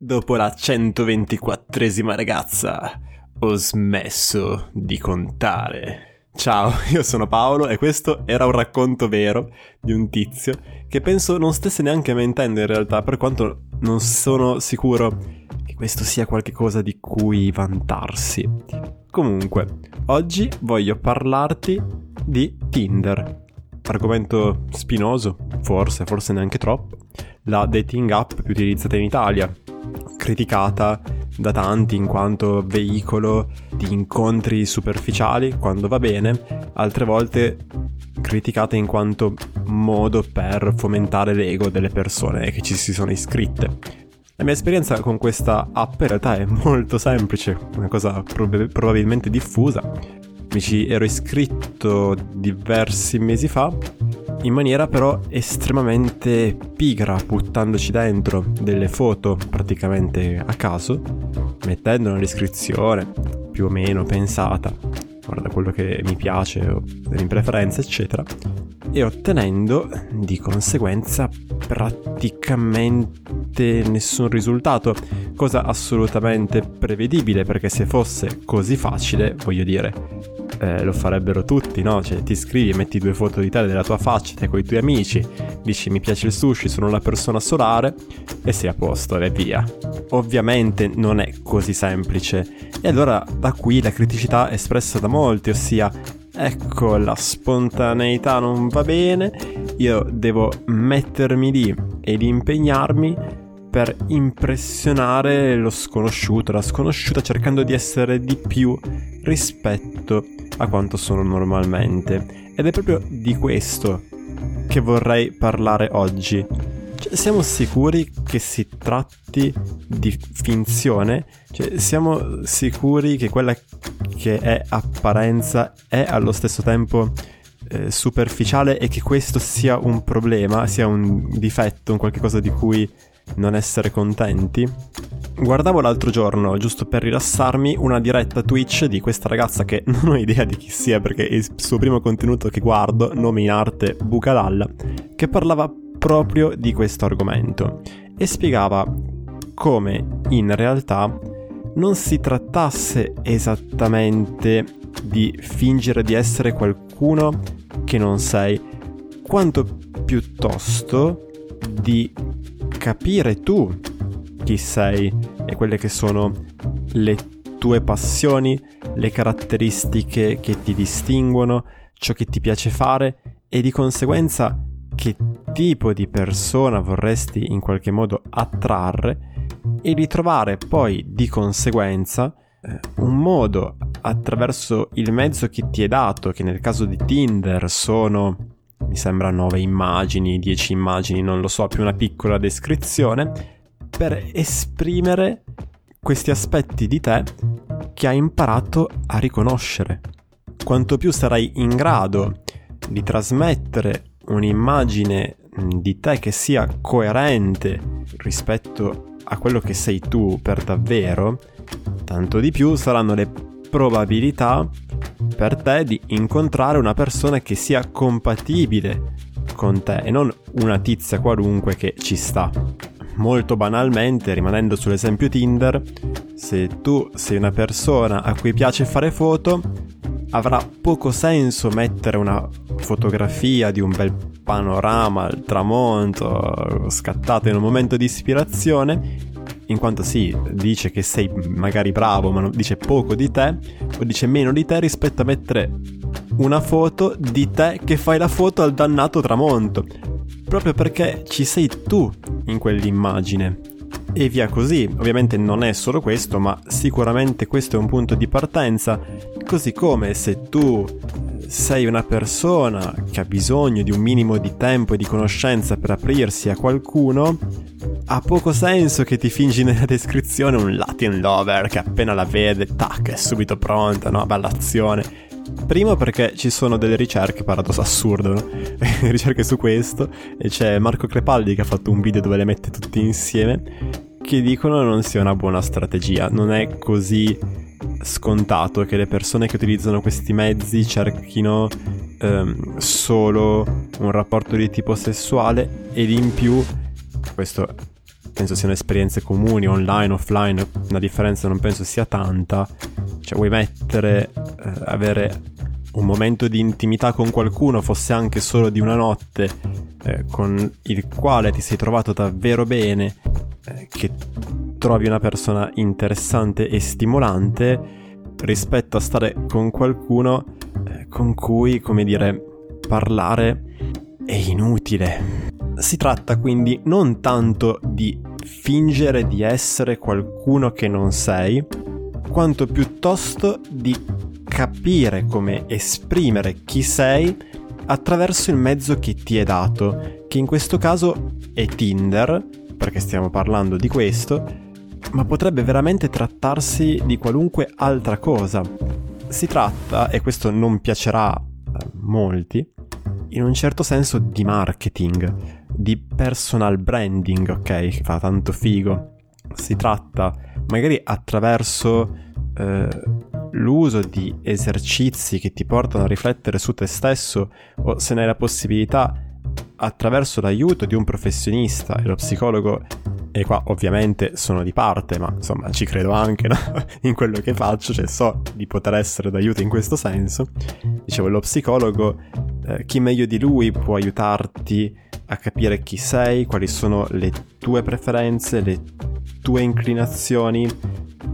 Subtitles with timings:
[0.00, 3.00] Dopo la 124esima ragazza,
[3.40, 6.28] ho smesso di contare.
[6.36, 9.50] Ciao, io sono Paolo e questo era un racconto vero
[9.80, 10.54] di un tizio
[10.86, 15.18] che penso non stesse neanche mentendo in realtà, per quanto non sono sicuro
[15.66, 18.48] che questo sia qualcosa di cui vantarsi.
[19.10, 19.66] Comunque,
[20.06, 21.82] oggi voglio parlarti
[22.24, 23.46] di Tinder.
[23.82, 26.98] Argomento spinoso, forse, forse neanche troppo.
[27.46, 29.52] La dating app più utilizzata in Italia,
[30.16, 31.00] criticata
[31.36, 37.56] da tanti in quanto veicolo di incontri superficiali quando va bene, altre volte
[38.20, 39.34] criticata in quanto
[39.66, 44.06] modo per fomentare l'ego delle persone che ci si sono iscritte.
[44.36, 49.30] La mia esperienza con questa app in realtà è molto semplice, una cosa prob- probabilmente
[49.30, 49.82] diffusa.
[50.50, 53.72] Mi ci ero iscritto diversi mesi fa
[54.48, 61.00] in maniera però estremamente pigra, buttandoci dentro delle foto praticamente a caso,
[61.66, 63.06] mettendo una descrizione
[63.52, 64.72] più o meno pensata,
[65.26, 68.24] guarda quello che mi piace o le mie preferenze, eccetera,
[68.90, 71.28] e ottenendo di conseguenza
[71.66, 74.94] praticamente nessun risultato,
[75.36, 79.92] cosa assolutamente prevedibile perché se fosse così facile, voglio dire,
[80.58, 82.02] eh, lo farebbero tutti, no?
[82.02, 84.80] Cioè ti scrivi, metti due foto di te della tua faccia, te con i tuoi
[84.80, 85.24] amici,
[85.62, 87.94] dici mi piace il sushi, sono una persona solare
[88.44, 89.64] e sei a posto e via.
[90.10, 92.46] Ovviamente non è così semplice
[92.80, 95.90] e allora da qui la criticità espressa da molti, ossia
[96.34, 99.32] ecco la spontaneità non va bene,
[99.78, 108.18] io devo mettermi lì ed impegnarmi per impressionare lo sconosciuto, la sconosciuta cercando di essere
[108.18, 108.78] di più
[109.22, 110.24] rispetto
[110.58, 112.52] a quanto sono normalmente.
[112.54, 114.02] Ed è proprio di questo
[114.68, 116.44] che vorrei parlare oggi.
[116.96, 119.52] Cioè, siamo sicuri che si tratti
[119.86, 121.26] di finzione?
[121.50, 123.56] Cioè, siamo sicuri che quella
[124.16, 127.12] che è apparenza è allo stesso tempo
[127.70, 132.90] eh, superficiale e che questo sia un problema, sia un difetto, un qualcosa di cui
[133.36, 134.66] non essere contenti?
[135.40, 140.16] Guardavo l'altro giorno, giusto per rilassarmi, una diretta Twitch di questa ragazza che non ho
[140.16, 143.96] idea di chi sia perché è il suo primo contenuto che guardo, nome in arte
[144.02, 144.68] Bucalalla,
[145.14, 147.82] che parlava proprio di questo argomento
[148.16, 148.84] e spiegava
[149.54, 151.18] come in realtà
[151.74, 154.64] non si trattasse esattamente
[155.02, 157.40] di fingere di essere qualcuno
[157.84, 158.60] che non sei,
[159.22, 159.64] quanto
[160.04, 161.26] piuttosto
[161.80, 162.12] di
[162.78, 163.78] capire tu
[164.42, 165.12] chi sei
[165.44, 166.32] e quelle che sono
[166.92, 167.16] le
[167.58, 168.58] tue passioni,
[168.94, 174.58] le caratteristiche che ti distinguono, ciò che ti piace fare e di conseguenza
[174.94, 175.16] che
[175.52, 179.50] tipo di persona vorresti in qualche modo attrarre
[179.82, 186.30] e ritrovare poi di conseguenza eh, un modo attraverso il mezzo che ti è dato,
[186.30, 191.66] che nel caso di Tinder sono mi sembra 9 immagini, 10 immagini, non lo so,
[191.66, 193.56] più una piccola descrizione,
[193.90, 195.44] per esprimere
[196.00, 197.24] questi aspetti di te
[197.94, 200.00] che hai imparato a riconoscere.
[200.64, 202.42] Quanto più sarai in grado
[202.88, 210.62] di trasmettere un'immagine di te che sia coerente rispetto a quello che sei tu per
[210.62, 211.38] davvero,
[212.04, 213.28] tanto di più saranno le
[213.68, 214.68] probabilità
[215.36, 219.14] per te di incontrare una persona che sia compatibile
[219.54, 222.50] con te e non una tizia qualunque che ci sta.
[223.16, 225.82] Molto banalmente, rimanendo sull'esempio Tinder,
[226.34, 229.60] se tu sei una persona a cui piace fare foto,
[230.30, 234.14] avrà poco senso mettere una fotografia di un bel
[234.44, 239.36] panorama al tramonto scattato in un momento di ispirazione
[239.68, 243.56] in quanto sì, dice che sei magari bravo, ma dice poco di te,
[243.98, 245.70] o dice meno di te rispetto a mettere
[246.38, 249.86] una foto di te che fai la foto al dannato tramonto,
[250.44, 252.10] proprio perché ci sei tu
[252.46, 253.60] in quell'immagine.
[254.12, 258.26] E via così, ovviamente non è solo questo, ma sicuramente questo è un punto di
[258.26, 258.98] partenza,
[259.44, 260.84] così come se tu
[261.46, 265.90] sei una persona che ha bisogno di un minimo di tempo e di conoscenza per
[265.90, 267.38] aprirsi a qualcuno,
[268.10, 272.64] ha poco senso che ti fingi nella descrizione un Latin lover che appena la vede,
[272.64, 274.24] tac, è subito pronta, no?
[274.24, 275.26] Bella azione.
[275.66, 278.48] Primo perché ci sono delle ricerche, paradosso assurdo, no?
[279.10, 282.70] ricerche su questo, e c'è Marco Crepaldi che ha fatto un video dove le mette
[282.70, 283.62] tutte insieme,
[284.22, 286.28] che dicono non sia una buona strategia.
[286.30, 287.38] Non è così
[288.00, 291.68] scontato che le persone che utilizzano questi mezzi cerchino
[292.18, 296.64] ehm, solo un rapporto di tipo sessuale ed in più,
[297.34, 297.68] questo
[298.38, 302.68] penso siano esperienze comuni, online, offline, la differenza non penso sia tanta.
[303.20, 305.42] Cioè vuoi mettere, eh, avere
[305.94, 309.50] un momento di intimità con qualcuno, fosse anche solo di una notte,
[310.04, 313.16] eh, con il quale ti sei trovato davvero bene,
[313.66, 314.12] eh, che
[314.78, 317.96] trovi una persona interessante e stimolante,
[318.36, 320.44] rispetto a stare con qualcuno
[320.86, 322.40] eh, con cui, come dire,
[322.86, 323.64] parlare
[324.24, 325.56] è inutile.
[325.78, 331.64] Si tratta quindi non tanto di fingere di essere qualcuno che non sei,
[332.30, 333.94] quanto piuttosto di
[334.44, 337.36] capire come esprimere chi sei
[337.86, 342.44] attraverso il mezzo che ti è dato, che in questo caso è Tinder,
[342.76, 344.44] perché stiamo parlando di questo,
[345.12, 348.62] ma potrebbe veramente trattarsi di qualunque altra cosa.
[349.28, 351.44] Si tratta, e questo non piacerà a
[352.00, 352.66] molti,
[353.30, 358.02] in un certo senso di marketing, di personal branding, ok?
[358.02, 359.16] Fa tanto figo.
[359.54, 360.34] Si tratta
[360.68, 362.16] magari attraverso
[362.54, 362.88] eh,
[363.52, 368.26] l'uso di esercizi che ti portano a riflettere su te stesso o se ne hai
[368.26, 369.22] la possibilità
[369.76, 372.82] attraverso l'aiuto di un professionista e lo psicologo
[373.30, 376.56] e qua ovviamente sono di parte, ma insomma ci credo anche no?
[377.02, 380.48] in quello che faccio, cioè so di poter essere d'aiuto in questo senso.
[381.04, 382.16] Dicevo, lo psicologo,
[382.68, 384.94] eh, chi meglio di lui può aiutarti
[385.26, 388.80] a capire chi sei, quali sono le tue preferenze, le
[389.40, 390.68] tue inclinazioni,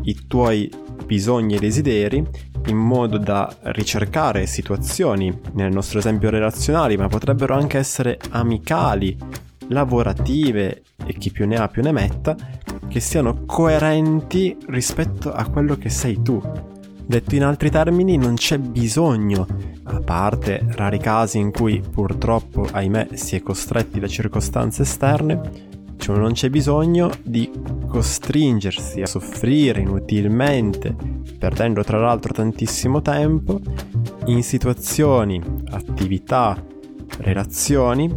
[0.03, 0.71] i tuoi
[1.05, 2.25] bisogni e desideri,
[2.67, 9.17] in modo da ricercare situazioni, nel nostro esempio relazionali, ma potrebbero anche essere amicali,
[9.69, 12.37] lavorative e chi più ne ha più ne metta,
[12.89, 16.41] che siano coerenti rispetto a quello che sei tu.
[17.07, 19.47] Detto in altri termini, non c'è bisogno,
[19.85, 25.41] a parte rari casi in cui purtroppo, ahimè, si è costretti da circostanze esterne,
[25.99, 27.51] cioè non c'è bisogno di
[27.87, 30.97] costringersi a soffrire inutilmente,
[31.39, 33.61] perdendo tra l'altro tantissimo tempo,
[34.27, 35.43] in situazioni,
[35.73, 36.57] attività,
[37.19, 38.17] relazioni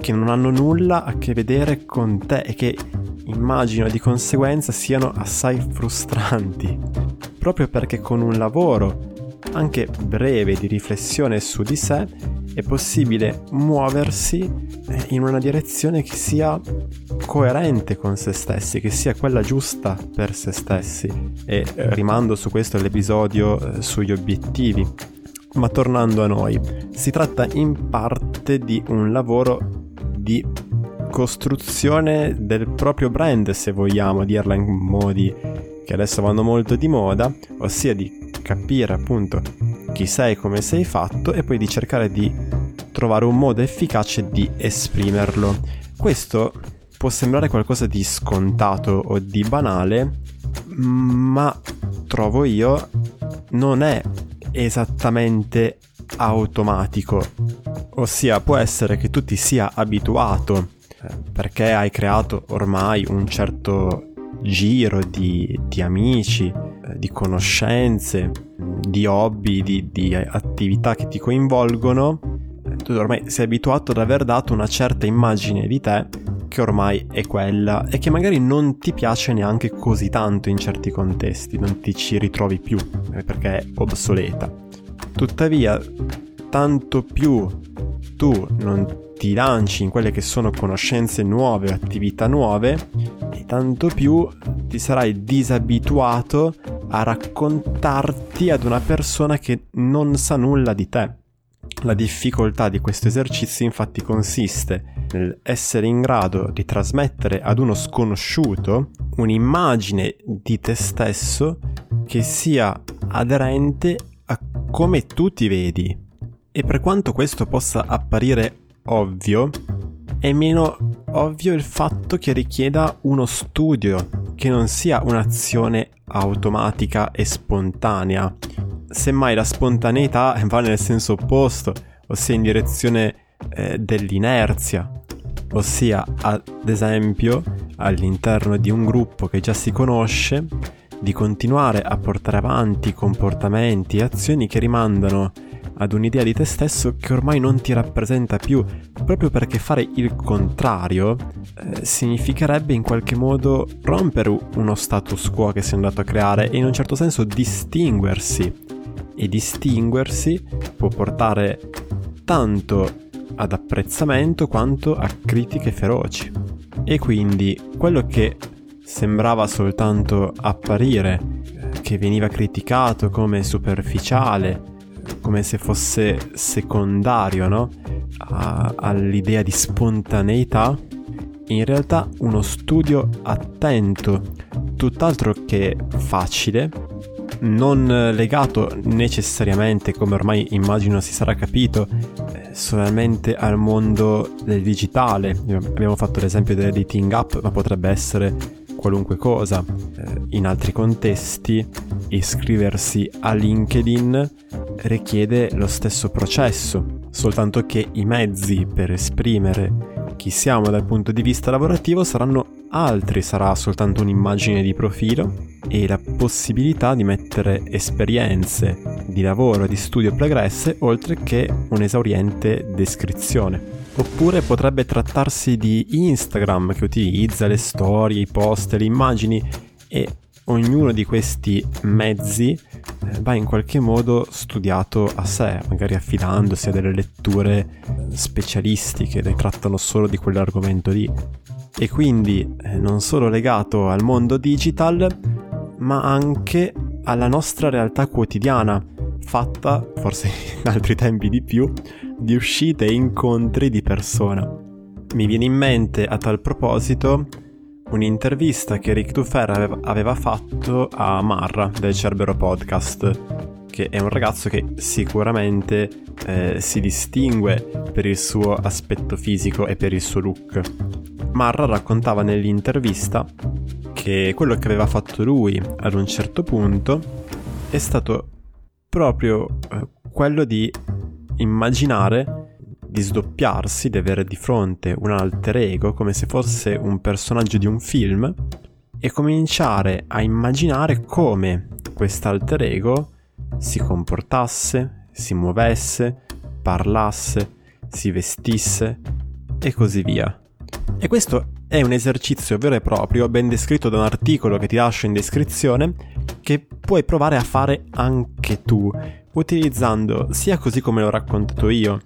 [0.00, 2.76] che non hanno nulla a che vedere con te e che
[3.26, 7.05] immagino di conseguenza siano assai frustranti
[7.46, 12.04] proprio perché con un lavoro anche breve di riflessione su di sé
[12.54, 16.60] è possibile muoversi eh, in una direzione che sia
[17.24, 21.06] coerente con se stessi, che sia quella giusta per se stessi.
[21.44, 24.84] E eh, rimando su questo l'episodio eh, sugli obiettivi.
[25.52, 26.60] Ma tornando a noi,
[26.90, 29.60] si tratta in parte di un lavoro
[30.16, 30.44] di
[31.12, 35.32] costruzione del proprio brand, se vogliamo dirla in modi
[35.86, 39.40] che adesso vanno molto di moda, ossia di capire appunto
[39.92, 42.30] chi sei, come sei fatto e poi di cercare di
[42.90, 45.56] trovare un modo efficace di esprimerlo.
[45.96, 46.52] Questo
[46.98, 50.22] può sembrare qualcosa di scontato o di banale,
[50.74, 51.56] ma
[52.08, 52.88] trovo io
[53.50, 54.02] non è
[54.50, 55.78] esattamente
[56.16, 57.24] automatico.
[57.98, 64.14] Ossia, può essere che tu ti sia abituato eh, perché hai creato ormai un certo
[64.42, 72.20] giro di, di amici, eh, di conoscenze, di hobby, di, di attività che ti coinvolgono,
[72.64, 76.06] eh, tu ormai sei abituato ad aver dato una certa immagine di te
[76.48, 80.90] che ormai è quella e che magari non ti piace neanche così tanto in certi
[80.90, 82.78] contesti, non ti ci ritrovi più
[83.12, 84.50] eh, perché è obsoleta.
[85.12, 85.80] Tuttavia,
[86.48, 87.46] tanto più
[88.16, 92.88] tu non ti lanci in quelle che sono conoscenze nuove, attività nuove,
[93.46, 94.28] tanto più
[94.66, 96.54] ti sarai disabituato
[96.88, 101.14] a raccontarti ad una persona che non sa nulla di te.
[101.82, 108.90] La difficoltà di questo esercizio infatti consiste nell'essere in grado di trasmettere ad uno sconosciuto
[109.16, 111.58] un'immagine di te stesso
[112.06, 116.04] che sia aderente a come tu ti vedi.
[116.50, 119.50] E per quanto questo possa apparire ovvio,
[120.26, 120.76] è meno
[121.12, 128.34] ovvio il fatto che richieda uno studio, che non sia un'azione automatica e spontanea.
[128.88, 131.72] Semmai la spontaneità va nel senso opposto,
[132.08, 133.14] ossia in direzione
[133.50, 134.90] eh, dell'inerzia,
[135.52, 137.44] ossia ad esempio
[137.76, 140.44] all'interno di un gruppo che già si conosce,
[140.98, 145.30] di continuare a portare avanti comportamenti e azioni che rimandano
[145.78, 148.64] ad un'idea di te stesso che ormai non ti rappresenta più,
[149.04, 155.62] proprio perché fare il contrario eh, significherebbe in qualche modo rompere uno status quo che
[155.62, 158.64] si è andato a creare e in un certo senso distinguersi.
[159.18, 160.42] E distinguersi
[160.76, 161.58] può portare
[162.24, 163.04] tanto
[163.36, 166.30] ad apprezzamento quanto a critiche feroci.
[166.84, 168.36] E quindi quello che
[168.82, 174.65] sembrava soltanto apparire, eh, che veniva criticato come superficiale,
[175.20, 177.70] come se fosse secondario no?
[178.18, 180.76] A- all'idea di spontaneità,
[181.48, 184.22] in realtà uno studio attento,
[184.76, 186.70] tutt'altro che facile,
[187.40, 191.86] non legato necessariamente, come ormai immagino si sarà capito,
[192.32, 195.30] eh, solamente al mondo del digitale.
[195.30, 198.34] Abbiamo fatto l'esempio dell'editing app, ma potrebbe essere
[198.76, 199.64] qualunque cosa.
[199.96, 201.66] Eh, in altri contesti,
[202.08, 204.30] iscriversi a LinkedIn
[204.82, 211.22] richiede lo stesso processo, soltanto che i mezzi per esprimere chi siamo dal punto di
[211.22, 219.04] vista lavorativo saranno altri, sarà soltanto un'immagine di profilo e la possibilità di mettere esperienze
[219.06, 223.84] di lavoro e di studio pregresse oltre che un'esauriente descrizione.
[223.94, 229.42] Oppure potrebbe trattarsi di Instagram che utilizza le storie, i post, le immagini
[229.88, 230.08] e
[230.44, 232.58] ognuno di questi mezzi
[233.20, 239.76] va in qualche modo studiato a sé, magari affidandosi a delle letture specialistiche che trattano
[239.76, 241.10] solo di quell'argomento lì.
[241.78, 245.06] E quindi eh, non solo legato al mondo digital,
[245.78, 246.72] ma anche
[247.04, 248.82] alla nostra realtà quotidiana,
[249.20, 250.28] fatta, forse
[250.62, 251.72] in altri tempi di più,
[252.18, 254.48] di uscite e incontri di persona.
[255.14, 257.26] Mi viene in mente a tal proposito
[257.90, 264.48] un'intervista che Rick Dufer aveva, fatto a Marra del Cerbero Podcast, che è un ragazzo
[264.48, 265.88] che sicuramente
[266.26, 267.60] eh, si distingue
[267.92, 270.60] per il suo aspetto fisico e per il suo look.
[271.32, 273.26] Marra raccontava nell'intervista
[273.92, 277.00] che quello che aveva fatto lui ad un certo punto
[277.70, 278.28] è stato
[278.88, 280.70] proprio eh, quello di
[281.36, 282.45] immaginare
[282.88, 287.66] di sdoppiarsi, di avere di fronte un alter ego come se fosse un personaggio di
[287.66, 288.32] un film
[288.98, 293.10] e cominciare a immaginare come quest'alter ego
[293.58, 296.22] si comportasse, si muovesse,
[296.62, 297.54] parlasse,
[297.88, 299.00] si vestisse
[299.58, 300.40] e così via.
[300.98, 304.76] E questo è un esercizio vero e proprio, ben descritto da un articolo che ti
[304.76, 305.94] lascio in descrizione,
[306.40, 308.90] che puoi provare a fare anche tu,
[309.36, 312.00] utilizzando sia così come l'ho raccontato io,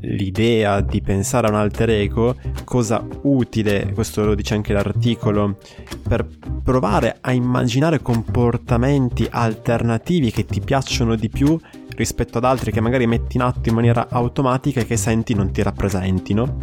[0.00, 5.58] l'idea di pensare a un alter ego, cosa utile, questo lo dice anche l'articolo,
[6.06, 6.26] per
[6.62, 11.58] provare a immaginare comportamenti alternativi che ti piacciono di più
[11.96, 15.50] rispetto ad altri che magari metti in atto in maniera automatica e che senti non
[15.50, 16.60] ti rappresentino.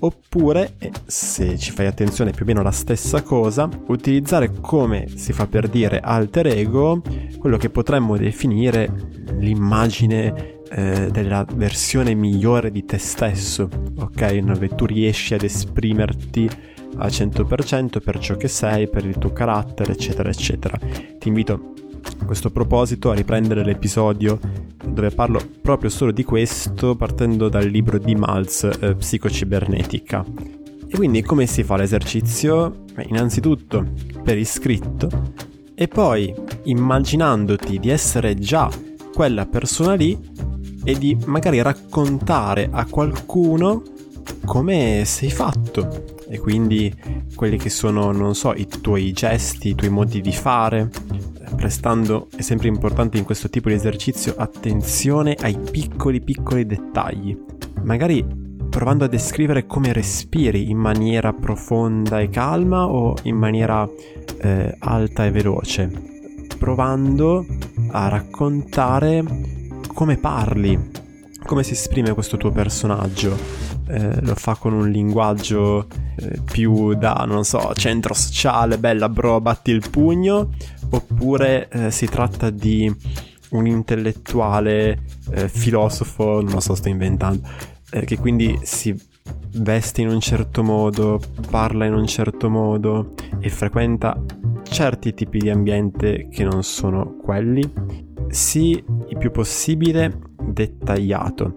[0.00, 5.46] Oppure, se ci fai attenzione più o meno la stessa cosa, utilizzare come si fa
[5.46, 7.02] per dire alter ego
[7.38, 8.90] quello che potremmo definire
[9.38, 13.68] l'immagine eh, della versione migliore di te stesso,
[13.98, 14.36] ok?
[14.36, 16.48] Dove tu riesci ad esprimerti
[16.96, 20.78] al 100% per ciò che sei, per il tuo carattere, eccetera, eccetera.
[21.18, 21.72] Ti invito
[22.18, 24.38] a questo proposito a riprendere l'episodio
[24.84, 30.24] dove parlo proprio solo di questo partendo dal libro di Malz, eh, Psicocibernetica.
[30.86, 32.84] E quindi come si fa l'esercizio?
[32.94, 33.86] Beh, innanzitutto
[34.22, 35.08] per iscritto
[35.74, 36.34] e poi
[36.64, 38.68] immaginandoti di essere già
[39.12, 40.18] quella persona lì
[40.82, 43.82] e di magari raccontare a qualcuno
[44.44, 46.94] come sei fatto e quindi
[47.34, 50.90] quelli che sono, non so, i tuoi gesti, i tuoi modi di fare,
[51.54, 57.36] prestando, è sempre importante in questo tipo di esercizio, attenzione ai piccoli piccoli dettagli.
[57.82, 63.88] Magari provando a descrivere come respiri in maniera profonda e calma o in maniera
[64.40, 65.90] eh, alta e veloce.
[66.58, 67.44] Provando
[67.90, 69.24] a raccontare
[69.94, 70.90] come parli,
[71.44, 73.36] come si esprime questo tuo personaggio.
[73.88, 75.86] Eh, lo fa con un linguaggio
[76.16, 80.50] eh, più da, non so, centro sociale, bella bro, batti il pugno,
[80.90, 82.92] oppure eh, si tratta di
[83.50, 87.48] un intellettuale, eh, filosofo, non lo so, sto inventando,
[87.90, 88.94] eh, che quindi si
[89.56, 94.20] veste in un certo modo, parla in un certo modo e frequenta
[94.64, 97.70] certi tipi di ambiente che non sono quelli
[98.28, 101.54] sii il più possibile dettagliato.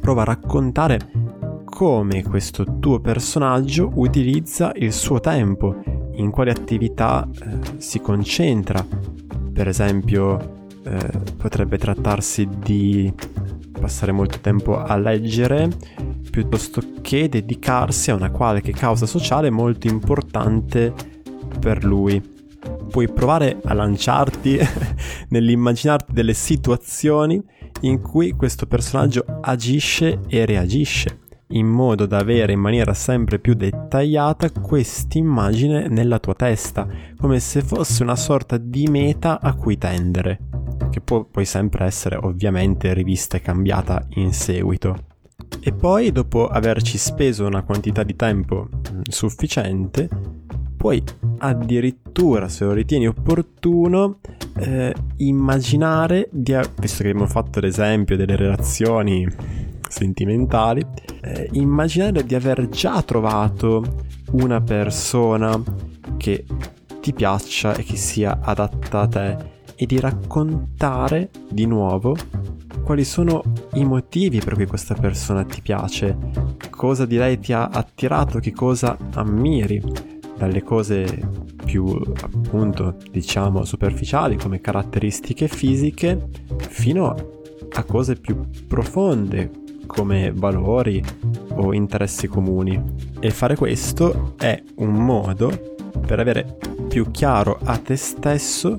[0.00, 0.98] Prova a raccontare
[1.64, 5.82] come questo tuo personaggio utilizza il suo tempo,
[6.20, 8.84] in quali attività eh, si concentra.
[9.52, 13.12] Per esempio, eh, potrebbe trattarsi di
[13.78, 15.68] passare molto tempo a leggere
[16.30, 20.92] piuttosto che dedicarsi a una qualche causa sociale molto importante
[21.58, 22.38] per lui
[22.90, 24.58] puoi provare a lanciarti
[25.30, 27.42] nell'immaginarti delle situazioni
[27.82, 31.18] in cui questo personaggio agisce e reagisce.
[31.50, 36.86] In modo da avere in maniera sempre più dettagliata quest'immagine nella tua testa,
[37.18, 40.38] come se fosse una sorta di meta a cui tendere,
[40.90, 45.08] che può poi sempre essere ovviamente rivista e cambiata in seguito.
[45.60, 50.08] E poi, dopo averci speso una quantità di tempo mm, sufficiente,
[50.76, 51.02] puoi
[51.38, 54.20] addirittura, se lo ritieni opportuno,
[54.58, 59.26] eh, immaginare, di, visto che abbiamo fatto l'esempio delle relazioni
[59.90, 60.84] sentimentali,
[61.22, 63.82] eh, immaginare di aver già trovato
[64.32, 65.60] una persona
[66.16, 66.44] che
[67.00, 69.36] ti piaccia e che sia adatta a te
[69.74, 72.14] e di raccontare di nuovo
[72.84, 73.42] quali sono
[73.74, 76.16] i motivi per cui questa persona ti piace,
[76.70, 79.82] cosa di lei ti ha attirato, che cosa ammiri,
[80.36, 81.04] dalle cose
[81.64, 86.30] più appunto diciamo superficiali come caratteristiche fisiche
[86.68, 87.14] fino
[87.72, 89.50] a cose più profonde
[90.00, 91.02] come valori
[91.56, 92.82] o interessi comuni.
[93.20, 95.74] E fare questo è un modo
[96.06, 96.56] per avere
[96.88, 98.78] più chiaro a te stesso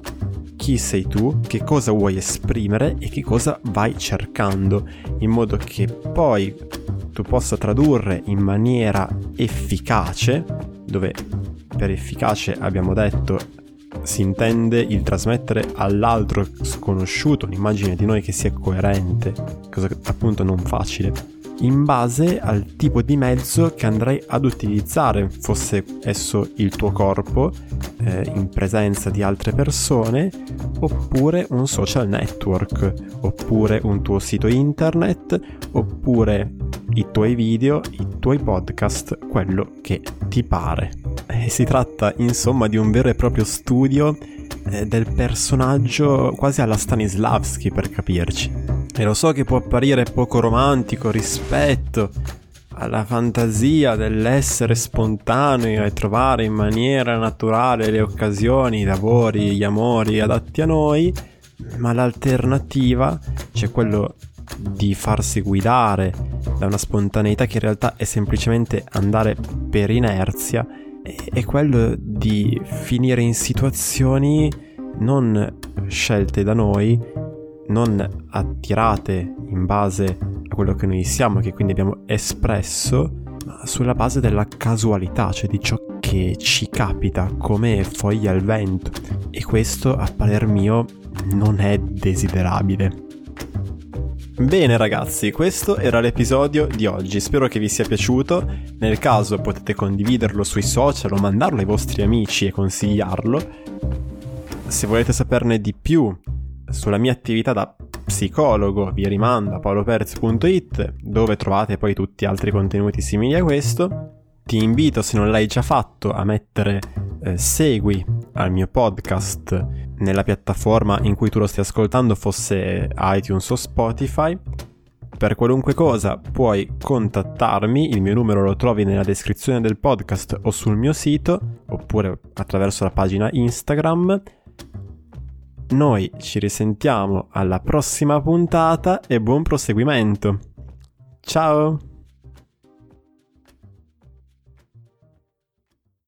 [0.55, 4.87] chi sei tu, che cosa vuoi esprimere e che cosa vai cercando,
[5.19, 6.55] in modo che poi
[7.13, 10.43] tu possa tradurre in maniera efficace,
[10.85, 11.13] dove
[11.77, 13.37] per efficace abbiamo detto
[14.03, 19.33] si intende il trasmettere all'altro sconosciuto un'immagine di noi che sia coerente,
[19.69, 25.83] cosa appunto non facile, in base al tipo di mezzo che andrai ad utilizzare, fosse
[26.03, 27.51] esso il tuo corpo
[28.03, 30.31] eh, in presenza di altre persone,
[30.79, 35.39] oppure un social network, oppure un tuo sito internet,
[35.71, 36.51] oppure
[36.93, 40.91] i tuoi video, i tuoi podcast, quello che ti pare.
[41.27, 44.17] E si tratta insomma di un vero e proprio studio
[44.65, 48.51] eh, del personaggio quasi alla Stanislavski per capirci.
[48.93, 52.09] E lo so che può apparire poco romantico rispetto
[52.73, 60.19] alla fantasia dell'essere spontaneo e trovare in maniera naturale le occasioni, i lavori, gli amori
[60.19, 61.13] adatti a noi,
[61.77, 63.19] ma l'alternativa,
[63.51, 64.15] cioè quello
[64.57, 66.13] di farsi guidare
[66.57, 69.35] da una spontaneità che in realtà è semplicemente andare
[69.69, 70.65] per inerzia,
[71.03, 74.49] è quello di finire in situazioni
[74.99, 76.99] non scelte da noi,
[77.67, 80.17] non attirate in base
[80.49, 83.11] a quello che noi siamo, che quindi abbiamo espresso,
[83.45, 88.91] ma sulla base della casualità, cioè di ciò che ci capita come foglie al vento.
[89.29, 90.85] E questo, a parer mio,
[91.33, 93.09] non è desiderabile.
[94.41, 98.43] Bene ragazzi, questo era l'episodio di oggi, spero che vi sia piaciuto,
[98.79, 103.39] nel caso potete condividerlo sui social o mandarlo ai vostri amici e consigliarlo.
[104.65, 106.17] Se volete saperne di più
[106.69, 107.73] sulla mia attività da
[108.03, 114.39] psicologo vi rimando a paoloperz.it dove trovate poi tutti altri contenuti simili a questo.
[114.43, 116.79] Ti invito, se non l'hai già fatto, a mettere
[117.21, 123.49] eh, segui al mio podcast nella piattaforma in cui tu lo stai ascoltando, fosse iTunes
[123.49, 124.37] o Spotify.
[125.17, 130.51] Per qualunque cosa puoi contattarmi, il mio numero lo trovi nella descrizione del podcast o
[130.51, 134.21] sul mio sito, oppure attraverso la pagina Instagram.
[135.69, 140.39] Noi ci risentiamo alla prossima puntata e buon proseguimento.
[141.21, 141.90] Ciao!